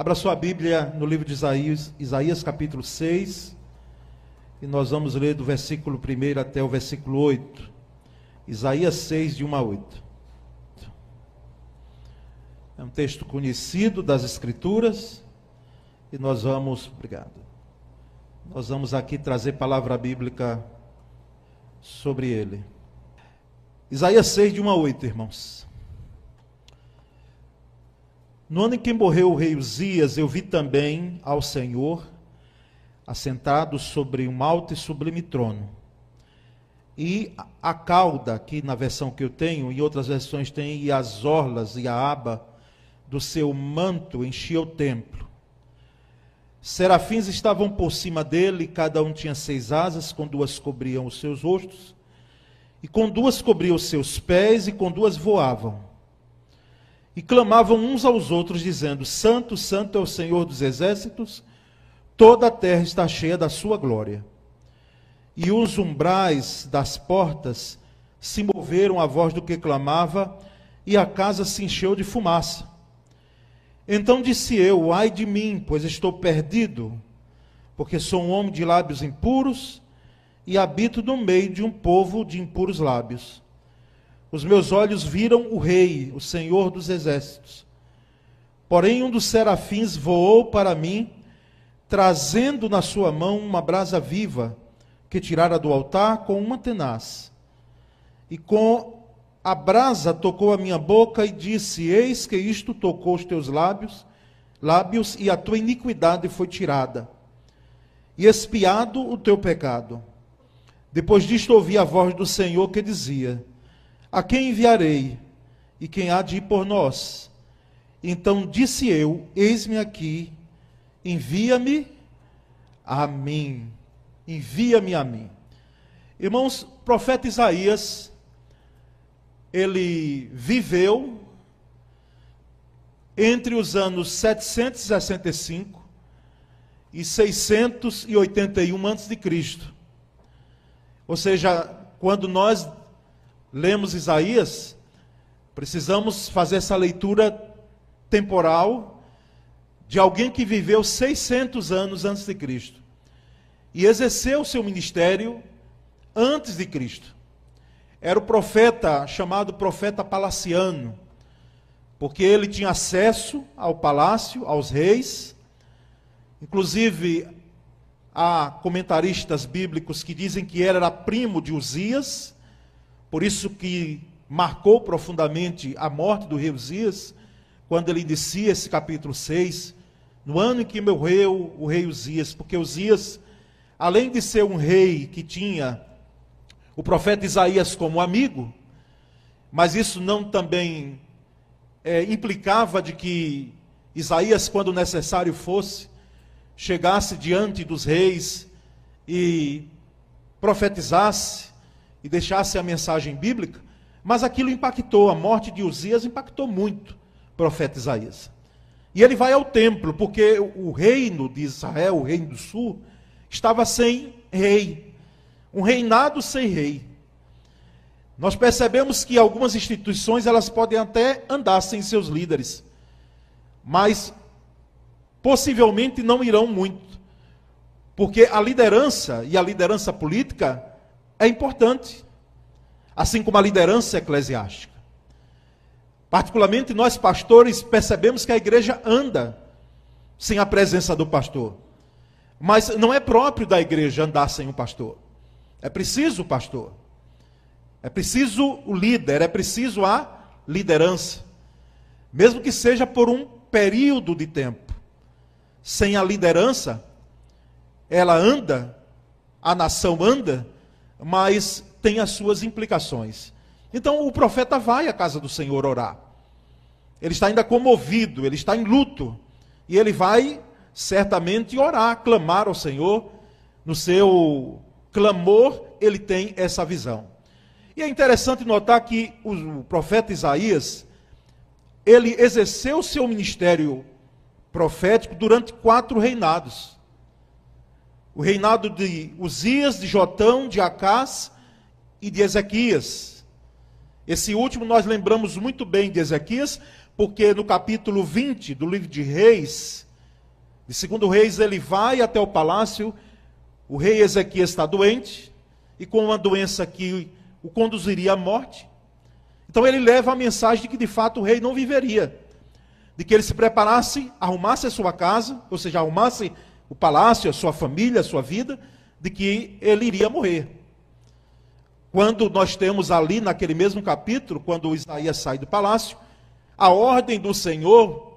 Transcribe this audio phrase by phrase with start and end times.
[0.00, 3.54] Abra sua Bíblia no livro de Isaías, Isaías capítulo 6,
[4.62, 7.70] e nós vamos ler do versículo 1 até o versículo 8.
[8.48, 10.02] Isaías 6, de 1 a 8.
[12.78, 15.22] É um texto conhecido das Escrituras,
[16.10, 17.38] e nós vamos, obrigado.
[18.54, 20.64] Nós vamos aqui trazer palavra bíblica
[21.78, 22.64] sobre ele.
[23.90, 25.68] Isaías 6, de 1 a 8, irmãos.
[28.50, 32.04] No ano em que morreu o rei Uzias, eu vi também ao Senhor
[33.06, 35.70] assentado sobre um alto e sublime trono.
[36.98, 37.32] E
[37.62, 41.76] a cauda, aqui na versão que eu tenho, em outras versões tem, e as orlas
[41.76, 42.44] e a aba
[43.06, 45.28] do seu manto enchia o templo.
[46.60, 51.42] Serafins estavam por cima dele, cada um tinha seis asas, com duas cobriam os seus
[51.42, 51.94] rostos,
[52.82, 55.89] e com duas cobriam os seus pés, e com duas voavam.
[57.14, 61.42] E clamavam uns aos outros, dizendo: Santo, Santo é o Senhor dos exércitos,
[62.16, 64.24] toda a terra está cheia da sua glória.
[65.36, 67.78] E os umbrais das portas
[68.20, 70.38] se moveram à voz do que clamava,
[70.86, 72.68] e a casa se encheu de fumaça.
[73.88, 77.00] Então disse eu: Ai de mim, pois estou perdido,
[77.76, 79.82] porque sou um homem de lábios impuros
[80.46, 83.42] e habito no meio de um povo de impuros lábios.
[84.32, 87.66] Os meus olhos viram o Rei, o Senhor dos exércitos.
[88.68, 91.10] Porém, um dos serafins voou para mim,
[91.88, 94.56] trazendo na sua mão uma brasa viva,
[95.08, 97.32] que tirara do altar com uma tenaz.
[98.30, 99.00] E com
[99.42, 104.06] a brasa tocou a minha boca e disse: Eis que isto tocou os teus lábios,
[104.62, 107.10] lábios, e a tua iniquidade foi tirada,
[108.16, 110.00] e espiado o teu pecado.
[110.92, 113.44] Depois disto ouvi a voz do Senhor que dizia:
[114.10, 115.18] a quem enviarei?
[115.80, 117.30] E quem há de ir por nós?
[118.02, 120.32] Então disse eu: Eis-me aqui,
[121.04, 121.86] envia-me
[122.84, 123.70] a mim.
[124.26, 125.30] Envia-me a mim.
[126.18, 128.12] Irmãos, o profeta Isaías,
[129.52, 131.20] ele viveu
[133.16, 135.80] entre os anos 765
[136.92, 139.18] e 681 a.C.
[141.06, 141.64] Ou seja,
[141.98, 142.68] quando nós
[143.52, 144.76] lemos Isaías,
[145.54, 147.54] precisamos fazer essa leitura
[148.08, 149.02] temporal
[149.88, 152.80] de alguém que viveu 600 anos antes de Cristo
[153.74, 155.42] e exerceu seu ministério
[156.14, 157.14] antes de Cristo.
[158.00, 160.98] Era o profeta chamado profeta palaciano,
[161.98, 165.36] porque ele tinha acesso ao palácio, aos reis.
[166.40, 167.28] Inclusive,
[168.14, 172.34] há comentaristas bíblicos que dizem que ele era primo de Uzias,
[173.10, 177.12] por isso que marcou profundamente a morte do rei Uzias,
[177.68, 179.74] quando ele inicia esse capítulo 6,
[180.24, 183.18] no ano em que morreu o rei Uzias, porque Uzias,
[183.76, 185.80] além de ser um rei que tinha
[186.76, 188.54] o profeta Isaías como amigo,
[189.50, 191.00] mas isso não também
[191.82, 193.52] é, implicava de que
[193.94, 195.88] Isaías, quando necessário fosse,
[196.56, 198.46] chegasse diante dos reis
[199.08, 199.64] e
[200.40, 201.49] profetizasse
[202.02, 203.60] e deixasse a mensagem bíblica,
[204.02, 208.30] mas aquilo impactou, a morte de Uzias impactou muito o profeta Isaías.
[208.94, 212.80] E ele vai ao templo, porque o reino de Israel, o reino do sul,
[213.28, 214.92] estava sem rei.
[215.52, 216.82] Um reinado sem rei.
[218.18, 222.62] Nós percebemos que algumas instituições elas podem até andar sem seus líderes,
[223.64, 224.12] mas
[225.22, 226.98] possivelmente não irão muito,
[227.96, 230.62] porque a liderança e a liderança política
[231.20, 232.02] é importante,
[232.96, 234.72] assim como a liderança eclesiástica.
[236.08, 239.38] Particularmente nós pastores percebemos que a igreja anda
[240.18, 241.54] sem a presença do pastor.
[242.40, 244.96] Mas não é próprio da igreja andar sem o pastor.
[245.60, 246.72] É preciso o pastor.
[247.82, 251.20] É preciso o líder, é preciso a liderança.
[252.10, 254.74] Mesmo que seja por um período de tempo.
[255.62, 256.82] Sem a liderança,
[257.90, 258.76] ela anda,
[259.42, 260.46] a nação anda,
[261.02, 263.32] mas tem as suas implicações.
[263.72, 265.98] Então o profeta vai à casa do Senhor orar.
[267.00, 269.18] Ele está ainda comovido, ele está em luto.
[269.68, 270.40] E ele vai
[270.74, 273.10] certamente orar, clamar ao Senhor.
[273.64, 274.60] No seu
[274.92, 277.06] clamor, ele tem essa visão.
[277.76, 280.86] E é interessante notar que o profeta Isaías,
[281.86, 283.84] ele exerceu seu ministério
[284.52, 286.79] profético durante quatro reinados
[288.20, 291.32] o reinado de Uzias, de Jotão, de Acás
[292.02, 293.24] e de Ezequias.
[294.06, 296.60] Esse último nós lembramos muito bem de Ezequias,
[296.98, 299.86] porque no capítulo 20 do livro de Reis,
[300.68, 302.92] De segundo Reis, ele vai até o palácio,
[303.66, 305.32] o rei Ezequias está doente,
[305.78, 307.08] e com uma doença que
[307.42, 308.68] o conduziria à morte.
[309.48, 312.14] Então ele leva a mensagem de que de fato o rei não viveria,
[312.98, 316.30] de que ele se preparasse, arrumasse a sua casa, ou seja, arrumasse
[316.70, 318.58] o palácio, a sua família, a sua vida,
[319.00, 320.48] de que ele iria morrer.
[321.90, 325.98] Quando nós temos ali naquele mesmo capítulo, quando Isaías sai do palácio,
[326.56, 328.08] a ordem do Senhor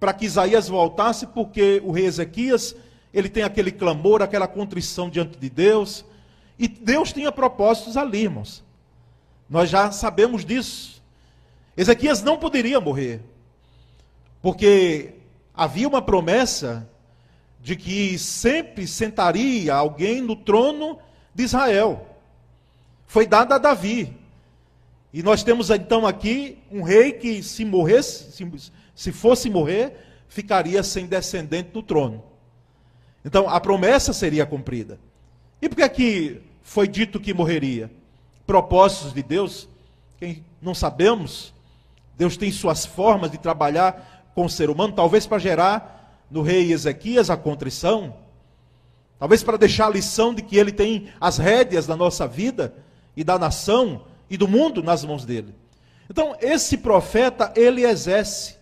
[0.00, 2.74] para que Isaías voltasse, porque o rei Ezequias,
[3.12, 6.04] ele tem aquele clamor, aquela contrição diante de Deus,
[6.58, 8.64] e Deus tinha propósitos ali, irmãos.
[9.48, 11.00] Nós já sabemos disso.
[11.76, 13.20] Ezequias não poderia morrer,
[14.42, 15.14] porque
[15.54, 16.88] havia uma promessa
[17.64, 20.98] de que sempre sentaria alguém no trono
[21.34, 22.06] de Israel
[23.06, 24.14] foi dada a Davi.
[25.10, 29.96] E nós temos então aqui um rei que, se morresse, se, se fosse morrer,
[30.28, 32.22] ficaria sem descendente no trono.
[33.24, 34.98] Então a promessa seria cumprida.
[35.62, 37.90] E por que aqui foi dito que morreria?
[38.46, 39.66] Propósitos de Deus,
[40.18, 41.54] quem não sabemos.
[42.18, 45.93] Deus tem suas formas de trabalhar com o ser humano, talvez para gerar
[46.30, 48.16] no rei Ezequias a contrição,
[49.18, 52.74] talvez para deixar a lição de que ele tem as rédeas da nossa vida
[53.16, 55.54] e da nação e do mundo nas mãos dele.
[56.10, 58.56] Então, esse profeta, ele exerce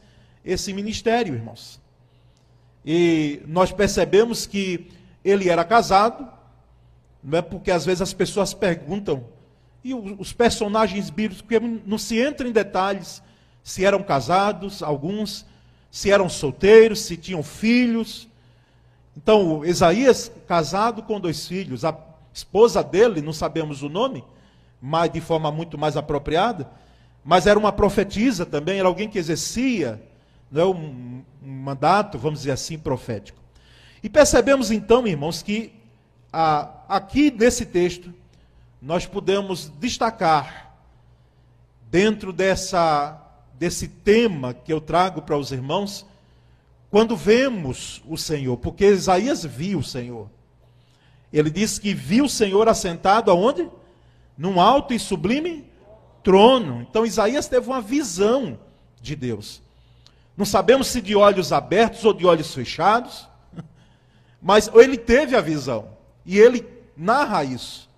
[0.45, 1.81] esse ministério, irmãos.
[2.85, 4.91] E nós percebemos que
[5.25, 6.29] ele era casado,
[7.23, 9.25] não é porque às vezes as pessoas perguntam,
[9.85, 13.23] e os personagens bíblicos, porque não se entra em detalhes
[13.65, 15.47] se eram casados, alguns,
[15.93, 18.27] se eram solteiros, se tinham filhos.
[19.15, 21.95] Então, Isaías, casado com dois filhos, a
[22.33, 24.25] esposa dele, não sabemos o nome,
[24.81, 26.69] mas de forma muito mais apropriada,
[27.23, 30.03] mas era uma profetisa também, era alguém que exercia
[30.51, 33.39] não é, um, um mandato, vamos dizer assim, profético.
[34.03, 35.75] E percebemos então, irmãos, que
[36.33, 38.13] ah, aqui nesse texto
[38.81, 40.75] nós podemos destacar
[41.91, 43.22] dentro dessa
[43.63, 46.05] desse tema que eu trago para os irmãos,
[46.91, 50.29] quando vemos o Senhor, porque Isaías viu o Senhor.
[51.33, 53.71] Ele diz que viu o Senhor assentado aonde?
[54.37, 55.65] num alto e sublime
[56.25, 56.85] trono.
[56.91, 58.59] Então Isaías teve uma visão
[59.01, 59.63] de Deus.
[60.37, 63.29] Não sabemos se de olhos abertos ou de olhos fechados,
[64.43, 65.91] mas ele teve a visão.
[66.27, 66.67] E ele
[66.97, 67.89] narra isso.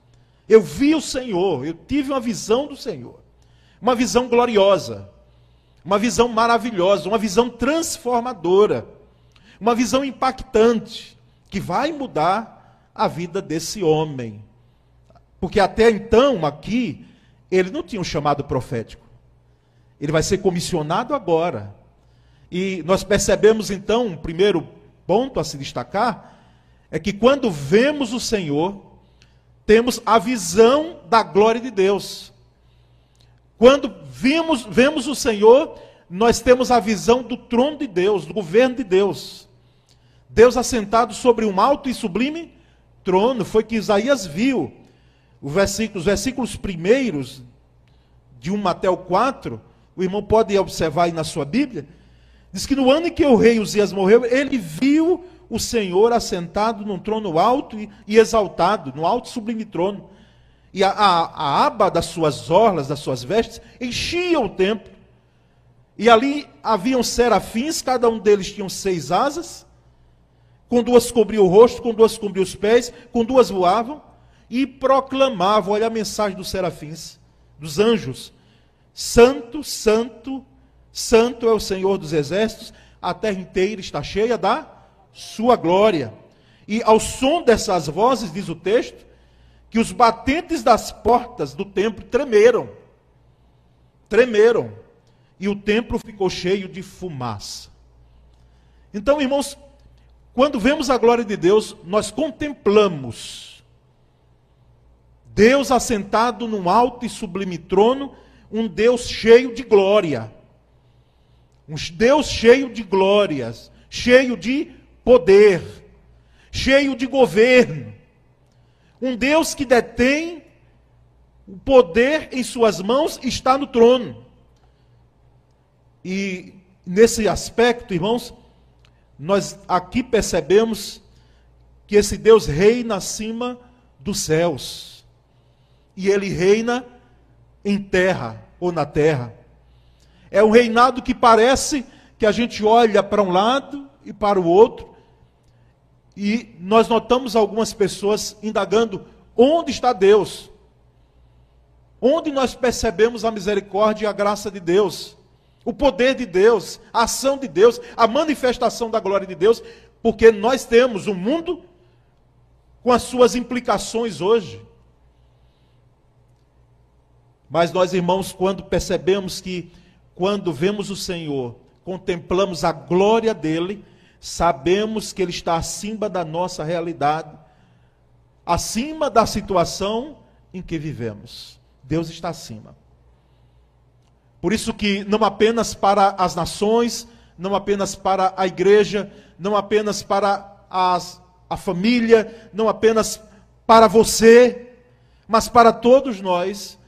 [0.47, 3.19] Eu vi o Senhor, eu tive uma visão do Senhor.
[3.81, 5.09] Uma visão gloriosa,
[5.85, 8.87] uma visão maravilhosa, uma visão transformadora,
[9.61, 11.19] uma visão impactante,
[11.51, 14.43] que vai mudar a vida desse homem.
[15.41, 17.07] Porque até então, aqui,
[17.51, 19.05] ele não tinha um chamado profético.
[20.01, 21.75] Ele vai ser comissionado agora.
[22.51, 24.67] E nós percebemos então, um primeiro
[25.07, 26.35] ponto a se destacar,
[26.91, 28.81] é que quando vemos o Senhor,
[29.67, 32.33] temos a visão da glória de Deus.
[33.65, 35.79] Quando vimos, vemos o Senhor,
[36.11, 39.49] nós temos a visão do trono de Deus, do governo de Deus.
[40.29, 42.53] Deus assentado sobre um alto e sublime
[43.03, 44.71] trono, foi que Isaías viu
[45.41, 47.43] versículo, os versículos primeiros,
[48.39, 49.59] de 1 até o 4,
[49.97, 51.87] o irmão pode observar aí na sua Bíblia,
[52.53, 56.85] diz que no ano em que o rei Uzias morreu, ele viu o Senhor assentado
[56.85, 60.11] num trono alto e, e exaltado, no alto e sublime trono.
[60.75, 64.93] E a, a, a aba das suas orlas, das suas vestes, enchia o templo.
[65.97, 69.65] E ali haviam serafins, cada um deles tinha seis asas,
[70.69, 74.03] com duas cobriam o rosto, com duas cobriam os pés, com duas voavam
[74.51, 77.21] e proclamavam, olha a mensagem dos serafins,
[77.57, 78.33] dos anjos:
[78.93, 80.45] Santo, Santo,
[80.91, 84.67] Santo é o Senhor dos exércitos, a terra inteira está cheia da
[85.13, 86.13] sua glória.
[86.67, 89.14] E ao som dessas vozes, diz o texto,
[89.75, 92.71] que os batentes das portas do templo tremeram.
[94.09, 94.73] Tremeram.
[95.41, 97.71] E o templo ficou cheio de fumaça.
[98.95, 99.59] Então, irmãos,
[100.33, 103.65] quando vemos a glória de Deus, nós contemplamos
[105.35, 108.15] Deus assentado num alto e sublime trono,
[108.53, 110.33] um Deus cheio de glória.
[111.69, 114.71] Um Deus cheio de glórias, cheio de
[115.03, 115.61] poder,
[116.53, 118.04] cheio de governo.
[119.05, 120.43] Um Deus que detém
[121.47, 124.25] o poder em suas mãos está no trono.
[126.03, 126.55] E
[126.87, 128.33] nesse aspecto, irmãos,
[129.19, 131.03] nós aqui percebemos
[131.87, 133.61] que esse Deus reina acima
[134.01, 135.05] dos céus
[135.95, 136.83] e ele reina
[137.63, 139.35] em terra ou na terra.
[140.31, 141.85] É um reinado que parece
[142.19, 144.94] que a gente olha para um lado e para o outro
[146.17, 149.07] E nós notamos algumas pessoas indagando:
[149.37, 150.51] onde está Deus?
[152.01, 155.17] Onde nós percebemos a misericórdia e a graça de Deus?
[155.65, 159.63] O poder de Deus, a ação de Deus, a manifestação da glória de Deus,
[160.03, 161.63] porque nós temos um mundo
[162.83, 164.61] com as suas implicações hoje.
[167.49, 169.73] Mas nós, irmãos, quando percebemos que,
[170.15, 173.83] quando vemos o Senhor, contemplamos a glória dele,
[174.25, 177.39] sabemos que ele está acima da nossa realidade,
[178.47, 180.17] acima da situação
[180.51, 181.61] em que vivemos.
[181.83, 182.75] Deus está acima.
[184.41, 190.03] Por isso que não apenas para as nações, não apenas para a igreja, não apenas
[190.03, 193.21] para as, a família, não apenas
[193.67, 194.73] para você,
[195.29, 196.79] mas para todos nós,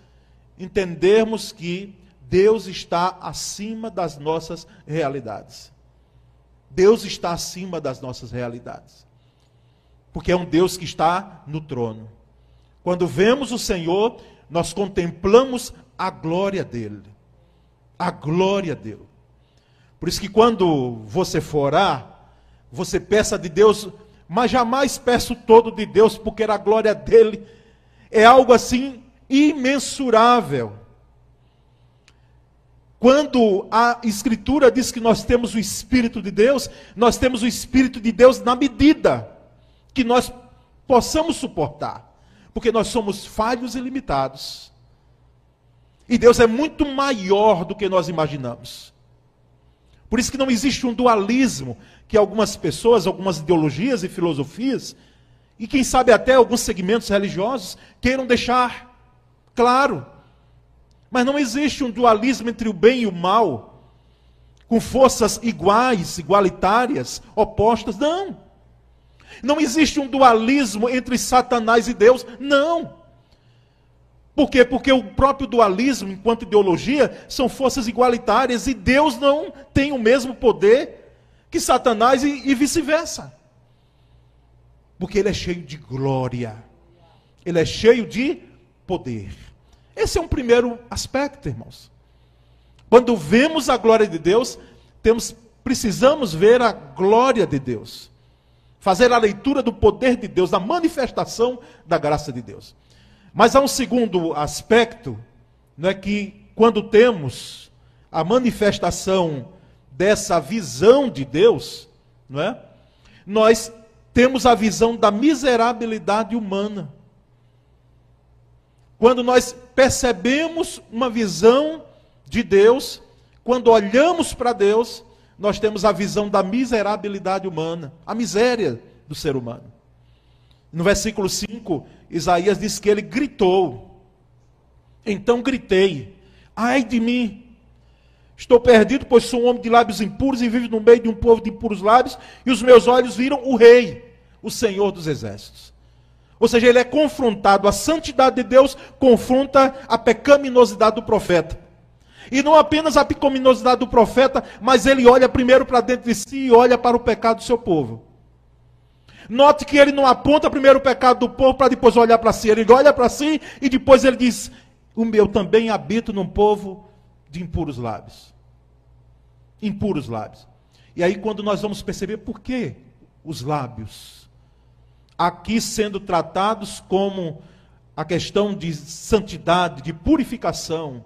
[0.59, 5.76] entendermos que Deus está acima das nossas realidades.
[6.77, 9.07] Deus está acima das nossas realidades.
[10.13, 12.09] Porque é um Deus que está no trono.
[12.85, 17.03] Quando vemos o Senhor, nós contemplamos a glória dele.
[17.99, 19.09] A glória dele.
[19.99, 22.29] Por isso que quando você for orar,
[22.71, 23.89] você peça de Deus,
[24.29, 27.43] mas jamais peço todo de Deus, porque a glória dele
[28.11, 30.75] é algo assim imensurável.
[32.99, 38.01] Quando a Escritura diz que nós temos o Espírito de Deus, nós temos o Espírito
[38.01, 39.29] de Deus na medida
[39.93, 40.33] que nós
[40.87, 42.07] possamos suportar
[42.57, 44.73] porque nós somos falhos e limitados.
[46.09, 48.95] E Deus é muito maior do que nós imaginamos.
[50.09, 51.77] Por isso que não existe um dualismo
[52.09, 54.97] que algumas pessoas, algumas ideologias e filosofias,
[55.59, 58.99] e quem sabe até alguns segmentos religiosos, queiram deixar
[59.55, 60.07] claro.
[61.11, 63.83] Mas não existe um dualismo entre o bem e o mal,
[64.69, 67.97] com forças iguais, igualitárias, opostas.
[67.97, 68.37] Não.
[69.43, 72.27] Não existe um dualismo entre Satanás e Deus.
[72.41, 72.95] Não.
[74.35, 74.65] Por quê?
[74.65, 80.35] Porque o próprio dualismo, enquanto ideologia, são forças igualitárias e Deus não tem o mesmo
[80.35, 81.15] poder
[81.51, 83.35] que Satanás e, e vice-versa.
[84.99, 86.55] Porque ele é cheio de glória,
[87.45, 88.43] ele é cheio de
[88.87, 89.46] poder.
[89.97, 91.91] Esse é um primeiro aspecto, irmãos.
[92.89, 94.59] Quando vemos a glória de Deus,
[95.03, 95.35] temos,
[95.65, 98.11] precisamos ver a glória de Deus
[98.87, 102.73] fazer a leitura do poder de Deus, da manifestação da graça de Deus.
[103.35, 105.19] Mas há um segundo aspecto,
[105.77, 107.69] não é que quando temos
[108.13, 109.49] a manifestação
[109.91, 111.89] dessa visão de Deus,
[112.31, 112.63] não é?
[113.27, 113.73] Nós
[114.15, 116.89] temos a visão da miserabilidade humana.
[119.01, 121.85] Quando nós percebemos uma visão
[122.27, 123.03] de Deus,
[123.45, 125.05] quando olhamos para Deus,
[125.39, 129.71] nós temos a visão da miserabilidade humana, a miséria do ser humano.
[130.73, 134.01] No versículo 5, Isaías diz que ele gritou.
[135.05, 136.17] Então gritei:
[136.57, 137.45] Ai de mim!
[138.35, 141.15] Estou perdido, pois sou um homem de lábios impuros e vivo no meio de um
[141.15, 145.73] povo de impuros lábios, e os meus olhos viram o Rei, o Senhor dos Exércitos.
[146.39, 151.59] Ou seja, ele é confrontado, a santidade de Deus confronta a pecaminosidade do profeta.
[152.31, 156.47] E não apenas a pecaminosidade do profeta, mas ele olha primeiro para dentro de si
[156.47, 158.05] e olha para o pecado do seu povo.
[159.29, 162.49] Note que ele não aponta primeiro o pecado do povo para depois olhar para si.
[162.49, 164.51] Ele olha para si e depois ele diz:
[164.95, 166.89] O meu também habito num povo
[167.31, 168.35] de impuros lábios.
[169.61, 170.47] Impuros lábios.
[170.95, 172.75] E aí, quando nós vamos perceber por que
[173.25, 174.26] os lábios,
[175.19, 177.43] aqui sendo tratados como
[177.97, 181.05] a questão de santidade, de purificação,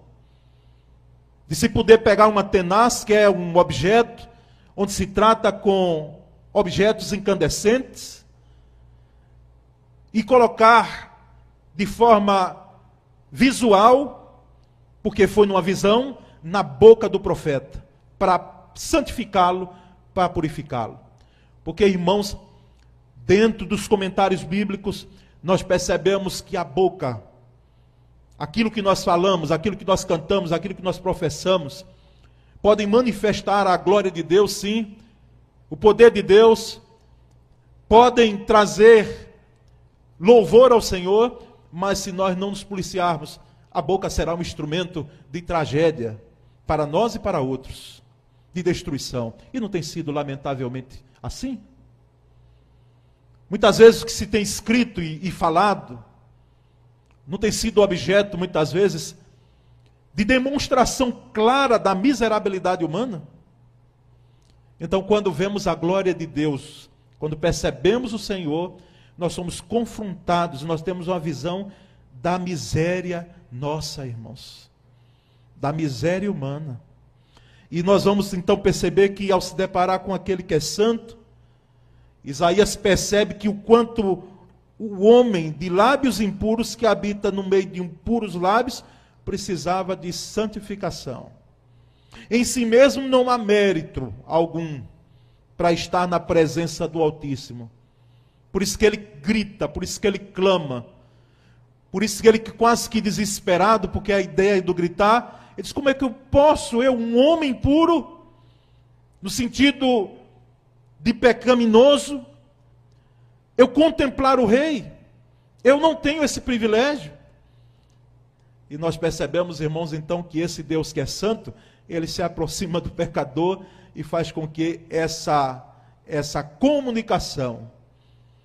[1.46, 4.28] de se poder pegar uma tenaz, que é um objeto,
[4.76, 6.20] onde se trata com
[6.52, 8.24] objetos incandescentes,
[10.12, 11.10] e colocar
[11.74, 12.56] de forma
[13.30, 14.44] visual,
[15.02, 17.84] porque foi numa visão, na boca do profeta,
[18.18, 19.72] para santificá-lo,
[20.12, 20.98] para purificá-lo.
[21.62, 22.36] Porque, irmãos,
[23.30, 25.06] dentro dos comentários bíblicos,
[25.40, 27.22] nós percebemos que a boca
[28.36, 31.86] aquilo que nós falamos, aquilo que nós cantamos, aquilo que nós professamos,
[32.60, 34.96] podem manifestar a glória de Deus, sim,
[35.68, 36.80] o poder de Deus,
[37.88, 39.32] podem trazer
[40.18, 43.38] louvor ao Senhor, mas se nós não nos policiarmos,
[43.70, 46.20] a boca será um instrumento de tragédia
[46.66, 48.02] para nós e para outros,
[48.52, 49.34] de destruição.
[49.54, 51.60] E não tem sido, lamentavelmente, assim?
[53.50, 56.02] Muitas vezes o que se tem escrito e, e falado,
[57.26, 59.16] não tem sido objeto, muitas vezes,
[60.14, 63.22] de demonstração clara da miserabilidade humana?
[64.80, 66.88] Então, quando vemos a glória de Deus
[67.18, 68.78] Quando percebemos o Senhor,
[69.18, 71.70] nós somos confrontados, nós temos uma visão
[72.22, 74.70] da miséria nossa, irmãos.
[75.54, 76.80] Da miséria humana.
[77.70, 81.18] E nós vamos então perceber que ao se deparar com aquele que é santo,
[82.24, 84.22] Isaías percebe que o quanto
[84.78, 88.84] o homem de lábios impuros que habita no meio de impuros lábios
[89.24, 91.30] precisava de santificação.
[92.30, 94.82] Em si mesmo não há mérito algum
[95.56, 97.70] para estar na presença do Altíssimo.
[98.50, 100.86] Por isso que ele grita, por isso que ele clama,
[101.90, 105.88] por isso que ele quase que desesperado, porque a ideia do gritar, ele diz: como
[105.88, 108.20] é que eu posso, eu, um homem puro,
[109.20, 110.10] no sentido
[111.02, 112.24] de pecaminoso,
[113.56, 114.90] eu contemplar o rei?
[115.62, 117.12] Eu não tenho esse privilégio.
[118.68, 121.52] E nós percebemos, irmãos, então, que esse Deus que é santo,
[121.88, 123.64] ele se aproxima do pecador
[123.94, 125.64] e faz com que essa,
[126.06, 127.70] essa comunicação,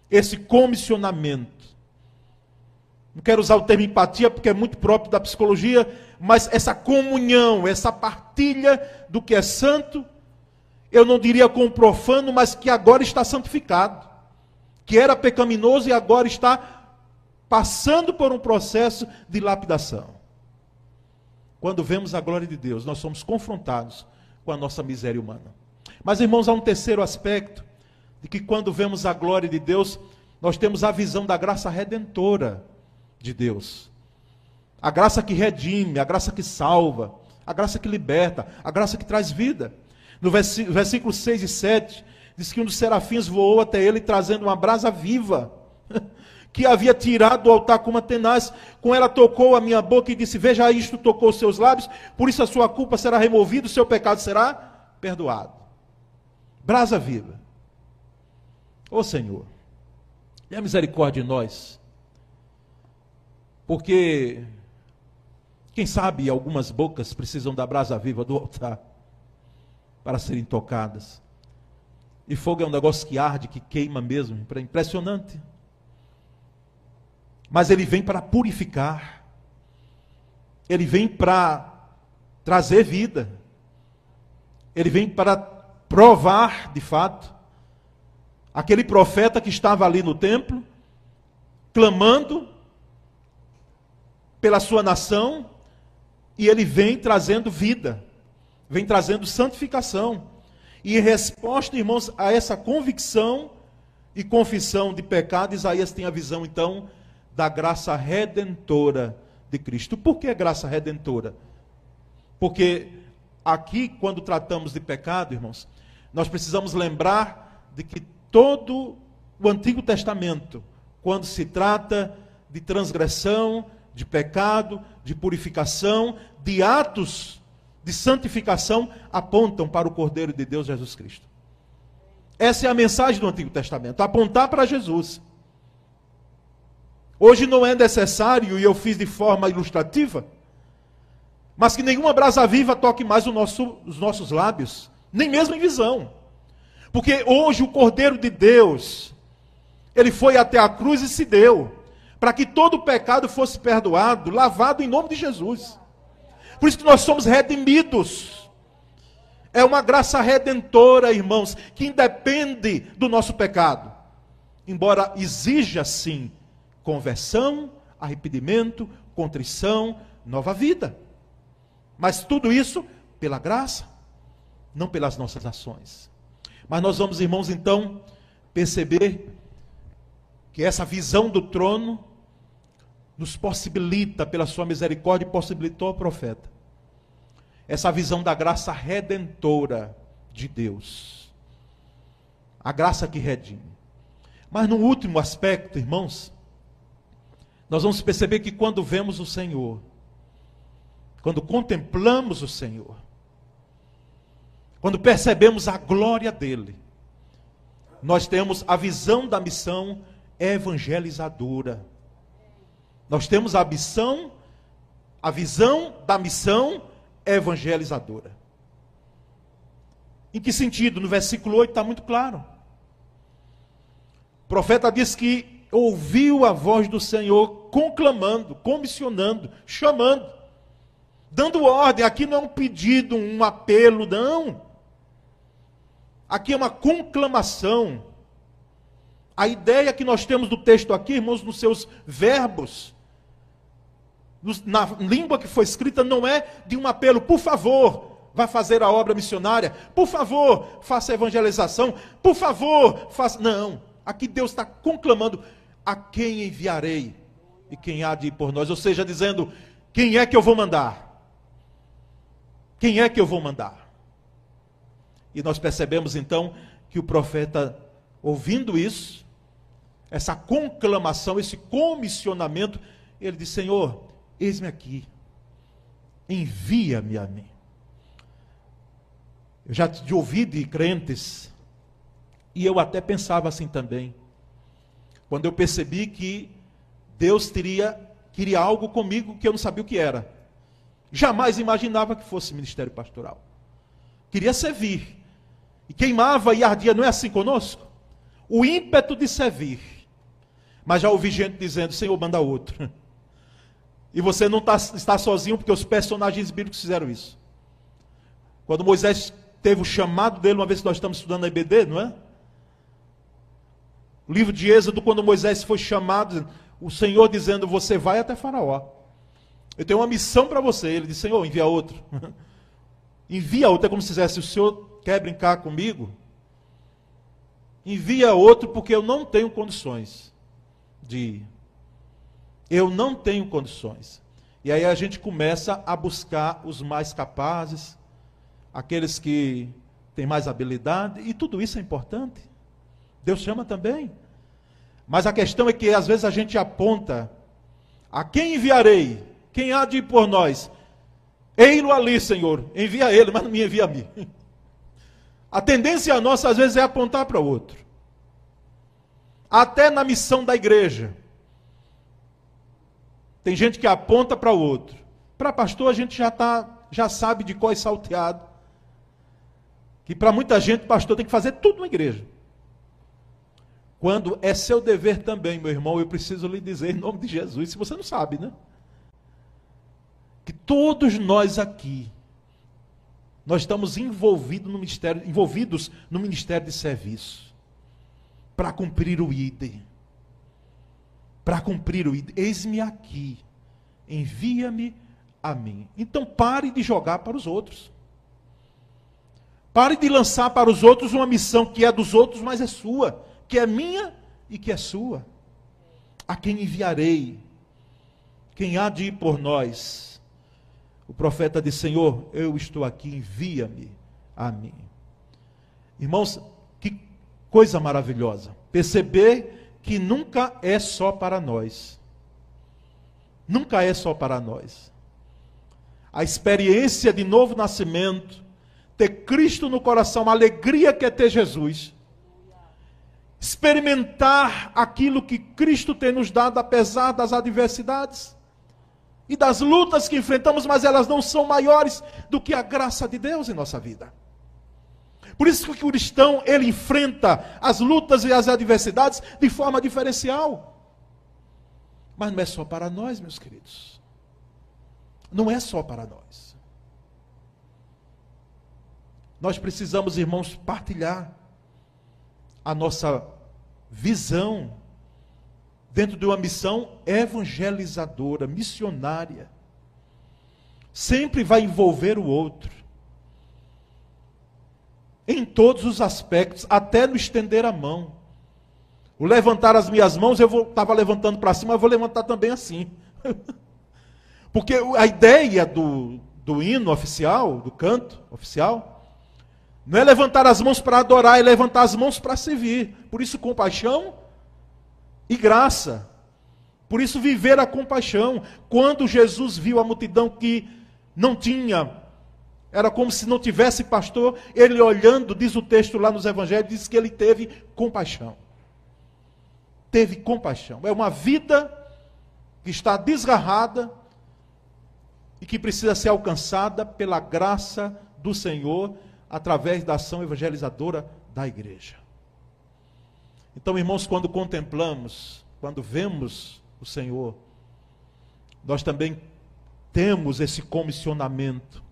[0.10, 1.54] esse comissionamento,
[3.14, 5.88] não quero usar o termo empatia porque é muito próprio da psicologia,
[6.20, 10.06] mas essa comunhão, essa partilha do que é santo,
[10.96, 14.08] eu não diria com profano, mas que agora está santificado,
[14.86, 16.94] que era pecaminoso e agora está
[17.50, 20.16] passando por um processo de lapidação.
[21.60, 24.06] Quando vemos a glória de Deus, nós somos confrontados
[24.46, 25.54] com a nossa miséria humana.
[26.02, 27.62] Mas, irmãos, há um terceiro aspecto
[28.22, 30.00] de que quando vemos a glória de Deus,
[30.42, 32.64] nós temos a visão da graça redentora
[33.20, 33.92] de Deus.
[34.82, 39.06] A graça que redime, a graça que salva, a graça que liberta, a graça que
[39.06, 39.74] traz vida.
[40.22, 42.05] No versículo 6 e 7,
[42.38, 45.51] diz que um dos serafins voou até ele trazendo uma brasa viva
[46.51, 48.53] que havia tirado do altar com uma tenaz.
[48.81, 52.30] Com ela tocou a minha boca e disse: Veja isto, tocou os seus lábios, por
[52.30, 54.54] isso a sua culpa será removida, o seu pecado será
[55.01, 55.54] perdoado.
[56.63, 57.39] Brasa viva.
[58.89, 59.45] Ô Senhor,
[60.47, 61.80] tenha misericórdia de nós.
[63.67, 64.43] Porque,
[65.73, 68.80] quem sabe, algumas bocas precisam da brasa viva do altar
[70.06, 71.22] para serem tocadas.
[72.26, 75.38] E fogo é um negócio que arde, que queima mesmo, é impressionante
[77.50, 79.24] mas ele vem para purificar,
[80.68, 81.74] ele vem para
[82.44, 83.30] trazer vida,
[84.76, 87.34] ele vem para provar de fato.
[88.54, 90.63] Aquele profeta que estava ali no templo,
[91.74, 92.50] clamando
[94.41, 95.50] pela sua nação,
[96.38, 98.04] e ele vem trazendo vida,
[98.69, 100.28] vem trazendo santificação.
[100.84, 103.51] E em resposta, irmãos, a essa convicção
[104.15, 106.89] e confissão de pecado, Isaías tem a visão então
[107.36, 109.17] da graça redentora
[109.51, 109.97] de Cristo.
[109.97, 111.36] Por que graça redentora?
[112.39, 112.88] Porque
[113.43, 115.67] aqui, quando tratamos de pecado, irmãos,
[116.13, 118.01] nós precisamos lembrar de que
[118.32, 118.97] todo
[119.39, 120.63] o Antigo Testamento,
[121.01, 122.17] quando se trata
[122.49, 127.41] de transgressão, de pecado, de purificação, de atos
[127.86, 131.28] de santificação, apontam para o Cordeiro de Deus Jesus Cristo.
[132.39, 135.21] Essa é a mensagem do Antigo Testamento, apontar para Jesus.
[137.19, 140.26] Hoje não é necessário, e eu fiz de forma ilustrativa,
[141.56, 146.12] mas que nenhuma brasa viva toque mais nosso, os nossos lábios, nem mesmo em visão.
[146.91, 149.13] Porque hoje o Cordeiro de Deus,
[149.95, 151.71] ele foi até a cruz e se deu,
[152.19, 155.78] para que todo o pecado fosse perdoado, lavado em nome de Jesus.
[156.60, 158.50] Por isso que nós somos redimidos.
[159.54, 163.91] É uma graça redentora, irmãos, que independe do nosso pecado.
[164.68, 166.32] Embora exija sim
[166.84, 170.98] conversão, arrependimento, contrição, nova vida.
[171.98, 172.86] Mas tudo isso
[173.20, 173.86] pela graça,
[174.74, 176.12] não pelas nossas ações.
[176.68, 178.02] Mas nós vamos, irmãos, então,
[178.54, 179.30] perceber
[180.52, 182.04] que essa visão do trono
[183.17, 186.49] nos possibilita, pela sua misericórdia, possibilitou ao profeta,
[187.67, 189.95] essa visão da graça redentora
[190.32, 191.34] de Deus.
[192.60, 193.75] A graça que redime.
[194.51, 196.32] Mas no último aspecto, irmãos,
[197.69, 199.82] nós vamos perceber que quando vemos o Senhor,
[201.21, 202.95] quando contemplamos o Senhor,
[204.80, 206.75] quando percebemos a glória dele,
[208.04, 210.04] nós temos a visão da missão
[210.39, 211.84] evangelizadora.
[213.10, 214.32] Nós temos a missão,
[215.22, 216.82] a visão da missão
[217.26, 218.32] evangelizadora.
[220.34, 221.00] Em que sentido?
[221.00, 222.44] No versículo 8 está muito claro.
[224.46, 230.26] O profeta diz que ouviu a voz do Senhor conclamando, comissionando, chamando,
[231.32, 232.06] dando ordem.
[232.06, 234.62] Aqui não é um pedido, um apelo, não.
[236.28, 238.04] Aqui é uma conclamação.
[239.36, 242.94] A ideia que nós temos do texto aqui, irmãos, nos seus verbos,
[244.65, 248.91] na língua que foi escrita, não é de um apelo, por favor, vá fazer a
[248.91, 253.39] obra missionária, por favor, faça a evangelização, por favor, faça.
[253.39, 255.43] Não, aqui Deus está conclamando:
[255.86, 257.15] a quem enviarei
[257.71, 258.69] e quem há de ir por nós?
[258.69, 259.51] Ou seja, dizendo:
[259.91, 261.23] quem é que eu vou mandar?
[262.79, 263.89] Quem é que eu vou mandar?
[265.34, 266.53] E nós percebemos então
[266.89, 267.77] que o profeta,
[268.21, 269.25] ouvindo isso,
[270.12, 272.79] essa conclamação, esse comissionamento,
[273.19, 274.03] ele diz: Senhor,
[274.39, 275.08] eis-me aqui,
[276.28, 277.45] envia-me a mim.
[279.65, 281.52] Eu já te ouvi de crentes,
[282.54, 284.13] e eu até pensava assim também,
[285.28, 286.50] quando eu percebi que
[287.17, 288.00] Deus teria,
[288.32, 290.30] queria algo comigo que eu não sabia o que era.
[291.12, 293.41] Jamais imaginava que fosse ministério pastoral.
[294.30, 295.15] Queria servir.
[295.88, 297.86] E queimava e ardia, não é assim conosco?
[298.50, 299.80] O ímpeto de servir.
[300.86, 302.91] Mas já ouvi gente dizendo: Senhor, manda outro.
[304.15, 307.38] E você não tá, está sozinho, porque os personagens bíblicos fizeram isso.
[308.65, 311.99] Quando Moisés teve o chamado dele, uma vez que nós estamos estudando na IBD, não
[311.99, 312.15] é?
[314.25, 316.47] O livro de Êxodo, quando Moisés foi chamado,
[316.80, 318.88] o Senhor dizendo: Você vai até Faraó.
[319.78, 320.88] Eu tenho uma missão para você.
[320.88, 322.01] Ele disse: Senhor, envia outro.
[323.30, 323.88] envia outro.
[323.88, 326.10] É como se dissesse: O Senhor quer brincar comigo?
[327.86, 330.34] Envia outro, porque eu não tenho condições
[331.04, 331.55] de ir.
[332.69, 334.21] Eu não tenho condições.
[334.63, 337.97] E aí a gente começa a buscar os mais capazes,
[338.73, 339.69] aqueles que
[340.15, 342.41] têm mais habilidade, e tudo isso é importante.
[343.23, 344.12] Deus chama também.
[345.08, 347.32] Mas a questão é que às vezes a gente aponta:
[348.12, 349.23] a quem enviarei?
[349.54, 350.69] Quem há de ir por nós?
[351.56, 352.65] Ei-lo ali, Senhor.
[352.75, 354.08] Envia ele, mas não me envia a mim.
[355.51, 357.78] A tendência nossa, às vezes, é apontar para o outro.
[359.49, 361.15] Até na missão da igreja.
[363.45, 364.97] Tem gente que aponta para o outro.
[365.38, 368.41] Para pastor, a gente já, tá, já sabe de qual é salteado.
[370.03, 372.25] Que para muita gente, pastor tem que fazer tudo na igreja.
[373.99, 377.69] Quando é seu dever também, meu irmão, eu preciso lhe dizer em nome de Jesus,
[377.69, 378.51] se você não sabe, né?
[380.43, 382.12] Que todos nós aqui,
[383.45, 387.53] nós estamos envolvidos no ministério, envolvidos no ministério de serviço
[388.58, 389.75] para cumprir o ID.
[391.45, 392.13] Para cumprir o.
[392.36, 393.38] Eis-me aqui.
[394.10, 394.93] Envia-me
[395.41, 395.88] a mim.
[395.95, 397.91] Então pare de jogar para os outros.
[399.71, 403.23] Pare de lançar para os outros uma missão que é dos outros, mas é sua,
[403.47, 404.13] que é minha
[404.49, 405.25] e que é sua.
[406.27, 407.38] A quem enviarei?
[408.55, 410.21] Quem há de ir por nós?
[411.08, 413.91] O profeta disse: Senhor, eu estou aqui, envia-me
[414.36, 414.73] a mim.
[415.99, 416.39] Irmãos,
[416.79, 416.99] que
[417.51, 418.55] coisa maravilhosa.
[418.71, 422.00] Perceber que nunca é só para nós.
[423.48, 424.91] Nunca é só para nós.
[426.12, 428.43] A experiência de novo nascimento,
[428.98, 431.93] ter Cristo no coração, a alegria que é ter Jesus.
[433.39, 438.36] Experimentar aquilo que Cristo tem nos dado, apesar das adversidades
[439.30, 443.19] e das lutas que enfrentamos, mas elas não são maiores do que a graça de
[443.19, 444.12] Deus em nossa vida.
[445.38, 450.76] Por isso que o cristão, ele enfrenta as lutas e as adversidades de forma diferencial.
[452.17, 454.00] Mas não é só para nós, meus queridos.
[455.32, 456.56] Não é só para nós.
[459.41, 461.32] Nós precisamos, irmãos, partilhar
[462.63, 463.28] a nossa
[463.91, 464.74] visão
[465.91, 469.50] dentro de uma missão evangelizadora, missionária.
[470.93, 472.85] Sempre vai envolver o outro.
[475.28, 478.14] Em todos os aspectos, até no estender a mão.
[479.18, 482.88] O levantar as minhas mãos, eu estava levantando para cima, eu vou levantar também assim.
[484.52, 488.96] Porque a ideia do, do hino oficial, do canto oficial,
[489.86, 492.96] não é levantar as mãos para adorar, é levantar as mãos para servir.
[493.12, 494.14] Por isso, compaixão
[495.30, 496.10] e graça.
[496.90, 498.42] Por isso, viver a compaixão.
[498.68, 500.68] Quando Jesus viu a multidão que
[501.16, 501.90] não tinha,
[502.76, 506.88] era como se não tivesse pastor, ele olhando, diz o texto lá nos evangelhos, diz
[506.90, 508.36] que ele teve compaixão.
[509.90, 510.82] Teve compaixão.
[510.84, 511.72] É uma vida
[512.66, 513.90] que está desgarrada
[515.40, 518.94] e que precisa ser alcançada pela graça do Senhor
[519.30, 521.96] através da ação evangelizadora da igreja.
[523.56, 527.36] Então, irmãos, quando contemplamos, quando vemos o Senhor,
[528.66, 529.18] nós também
[529.94, 531.85] temos esse comissionamento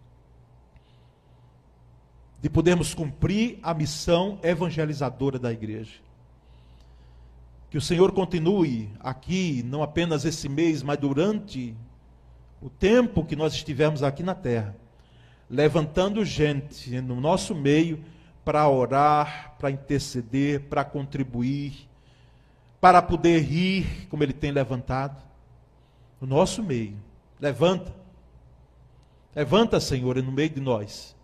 [2.43, 5.93] de podermos cumprir a missão evangelizadora da igreja.
[7.69, 11.73] Que o Senhor continue aqui, não apenas esse mês, mas durante
[12.61, 14.75] o tempo que nós estivermos aqui na terra,
[15.49, 18.03] levantando gente no nosso meio
[18.43, 21.87] para orar, para interceder, para contribuir,
[22.81, 25.23] para poder rir, como Ele tem levantado,
[26.19, 26.97] no nosso meio.
[27.39, 27.95] Levanta.
[29.33, 31.15] Levanta, Senhor, no meio de nós.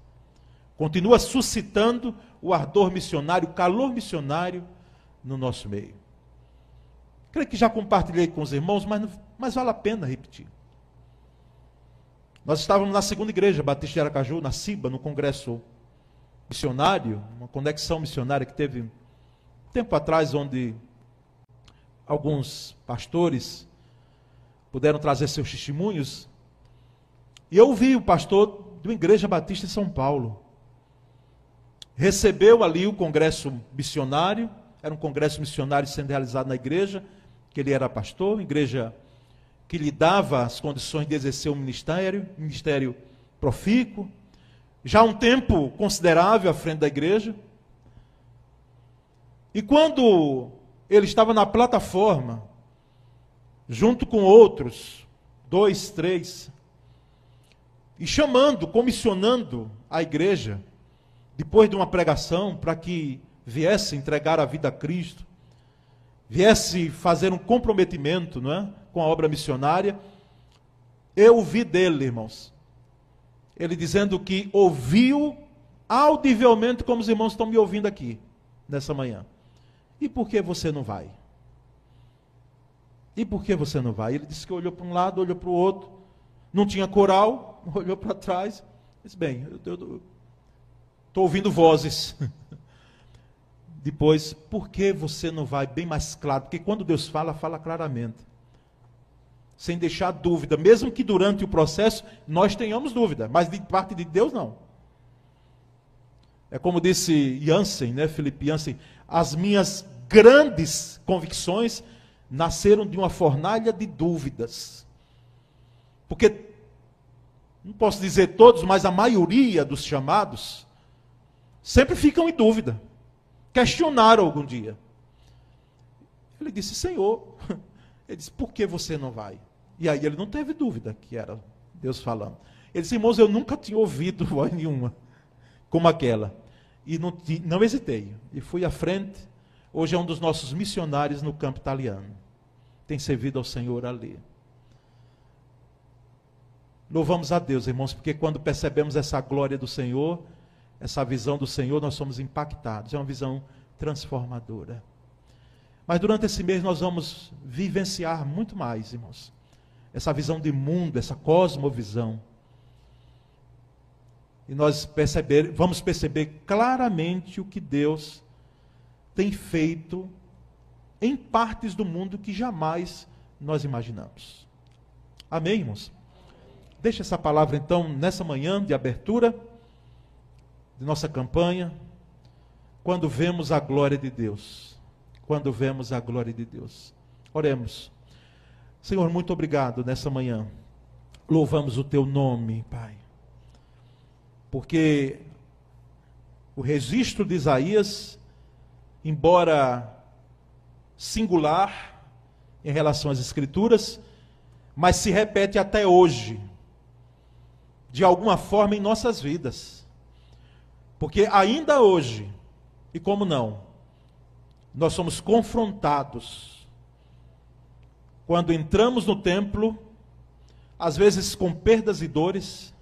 [0.80, 4.66] Continua suscitando o ardor missionário, o calor missionário
[5.22, 5.94] no nosso meio.
[7.34, 10.48] Creio que já compartilhei com os irmãos, mas, mas vale a pena repetir.
[12.46, 15.62] Nós estávamos na segunda igreja Batista de Aracaju, na Ciba, no congresso
[16.48, 18.90] missionário, uma conexão missionária que teve um
[19.74, 20.74] tempo atrás, onde
[22.08, 23.68] alguns pastores
[24.72, 26.30] puderam trazer seus testemunhos.
[27.52, 30.48] E eu vi o pastor de uma igreja batista em São Paulo.
[32.00, 34.50] Recebeu ali o congresso missionário,
[34.82, 37.04] era um congresso missionário sendo realizado na igreja,
[37.50, 38.96] que ele era pastor, igreja
[39.68, 42.96] que lhe dava as condições de exercer o ministério, ministério
[43.38, 44.10] profícuo,
[44.82, 47.36] já um tempo considerável à frente da igreja.
[49.54, 50.52] E quando
[50.90, 52.42] ele estava na plataforma,
[53.68, 55.06] junto com outros,
[55.50, 56.50] dois, três,
[58.00, 60.62] e chamando, comissionando a igreja,
[61.40, 65.26] depois de uma pregação, para que viesse entregar a vida a Cristo,
[66.28, 69.98] viesse fazer um comprometimento não é, com a obra missionária,
[71.16, 72.54] eu ouvi dele, irmãos,
[73.56, 75.38] ele dizendo que ouviu
[75.88, 78.20] audivelmente, como os irmãos estão me ouvindo aqui,
[78.68, 79.26] nessa manhã.
[80.02, 81.10] E por que você não vai?
[83.16, 84.16] E por que você não vai?
[84.16, 85.90] Ele disse que olhou para um lado, olhou para o outro,
[86.52, 88.62] não tinha coral, olhou para trás,
[89.06, 90.02] disse, bem, eu
[91.10, 92.16] estou ouvindo vozes.
[93.84, 96.44] Depois, por que você não vai bem mais claro?
[96.44, 98.18] Porque quando Deus fala, fala claramente.
[99.58, 104.06] Sem deixar dúvida, mesmo que durante o processo nós tenhamos dúvida, mas de parte de
[104.06, 104.56] Deus não.
[106.50, 111.84] É como disse Jansen, né, Felipe Jansen, as minhas grandes convicções
[112.30, 114.86] nasceram de uma fornalha de dúvidas.
[116.08, 116.46] Porque,
[117.64, 120.66] não posso dizer todos, mas a maioria dos chamados
[121.70, 122.82] sempre ficam em dúvida
[123.54, 124.78] questionaram algum dia.
[126.40, 127.36] Ele disse: Senhor,
[128.08, 129.40] ele disse: Por que você não vai?
[129.78, 131.40] E aí ele não teve dúvida que era
[131.74, 132.38] Deus falando.
[132.74, 134.96] Ele disse: Irmãos, eu nunca tinha ouvido voz nenhuma
[135.70, 136.36] como aquela.
[136.86, 138.14] E não, não hesitei.
[138.34, 139.28] E fui à frente.
[139.72, 142.18] Hoje é um dos nossos missionários no campo italiano.
[142.88, 144.18] Tem servido ao Senhor ali.
[146.90, 150.24] Louvamos a Deus, irmãos, porque quando percebemos essa glória do Senhor,
[150.80, 152.94] essa visão do Senhor, nós somos impactados.
[152.94, 153.44] É uma visão
[153.78, 154.82] transformadora.
[155.86, 159.34] Mas durante esse mês nós vamos vivenciar muito mais, irmãos.
[159.94, 162.22] Essa visão de mundo, essa cosmovisão.
[164.48, 168.24] E nós perceber, vamos perceber claramente o que Deus
[169.16, 170.10] tem feito
[171.02, 173.08] em partes do mundo que jamais
[173.40, 174.48] nós imaginamos.
[175.30, 175.92] Amém, irmãos?
[176.82, 179.36] Deixa essa palavra então nessa manhã de abertura
[180.80, 181.74] de nossa campanha,
[182.84, 184.78] quando vemos a glória de Deus.
[185.28, 186.94] Quando vemos a glória de Deus.
[187.34, 187.92] Oremos.
[188.82, 190.48] Senhor, muito obrigado nessa manhã.
[191.28, 192.96] Louvamos o teu nome, Pai.
[194.50, 195.20] Porque
[196.56, 198.18] o registro de Isaías,
[199.04, 199.96] embora
[200.98, 202.04] singular
[202.64, 204.00] em relação às Escrituras,
[204.76, 206.40] mas se repete até hoje,
[207.92, 209.79] de alguma forma em nossas vidas.
[211.00, 212.30] Porque ainda hoje,
[212.94, 213.62] e como não,
[214.76, 216.68] nós somos confrontados
[218.28, 219.80] quando entramos no templo,
[220.78, 222.74] às vezes com perdas e dores,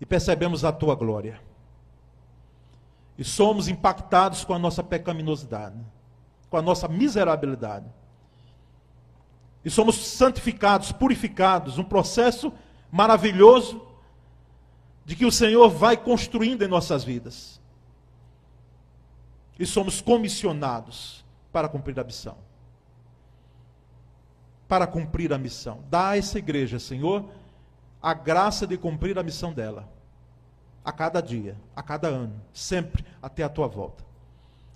[0.00, 1.40] e percebemos a tua glória.
[3.16, 5.78] E somos impactados com a nossa pecaminosidade,
[6.50, 7.86] com a nossa miserabilidade.
[9.64, 12.52] E somos santificados, purificados, um processo
[12.92, 13.93] maravilhoso
[15.04, 17.60] de que o Senhor vai construindo em nossas vidas.
[19.58, 22.36] E somos comissionados para cumprir a missão.
[24.66, 25.84] Para cumprir a missão.
[25.88, 27.24] Dá a essa igreja, Senhor,
[28.02, 29.88] a graça de cumprir a missão dela.
[30.84, 34.04] A cada dia, a cada ano, sempre até a tua volta.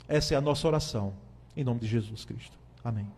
[0.07, 1.13] Essa é a nossa oração,
[1.57, 2.57] em nome de Jesus Cristo.
[2.83, 3.18] Amém.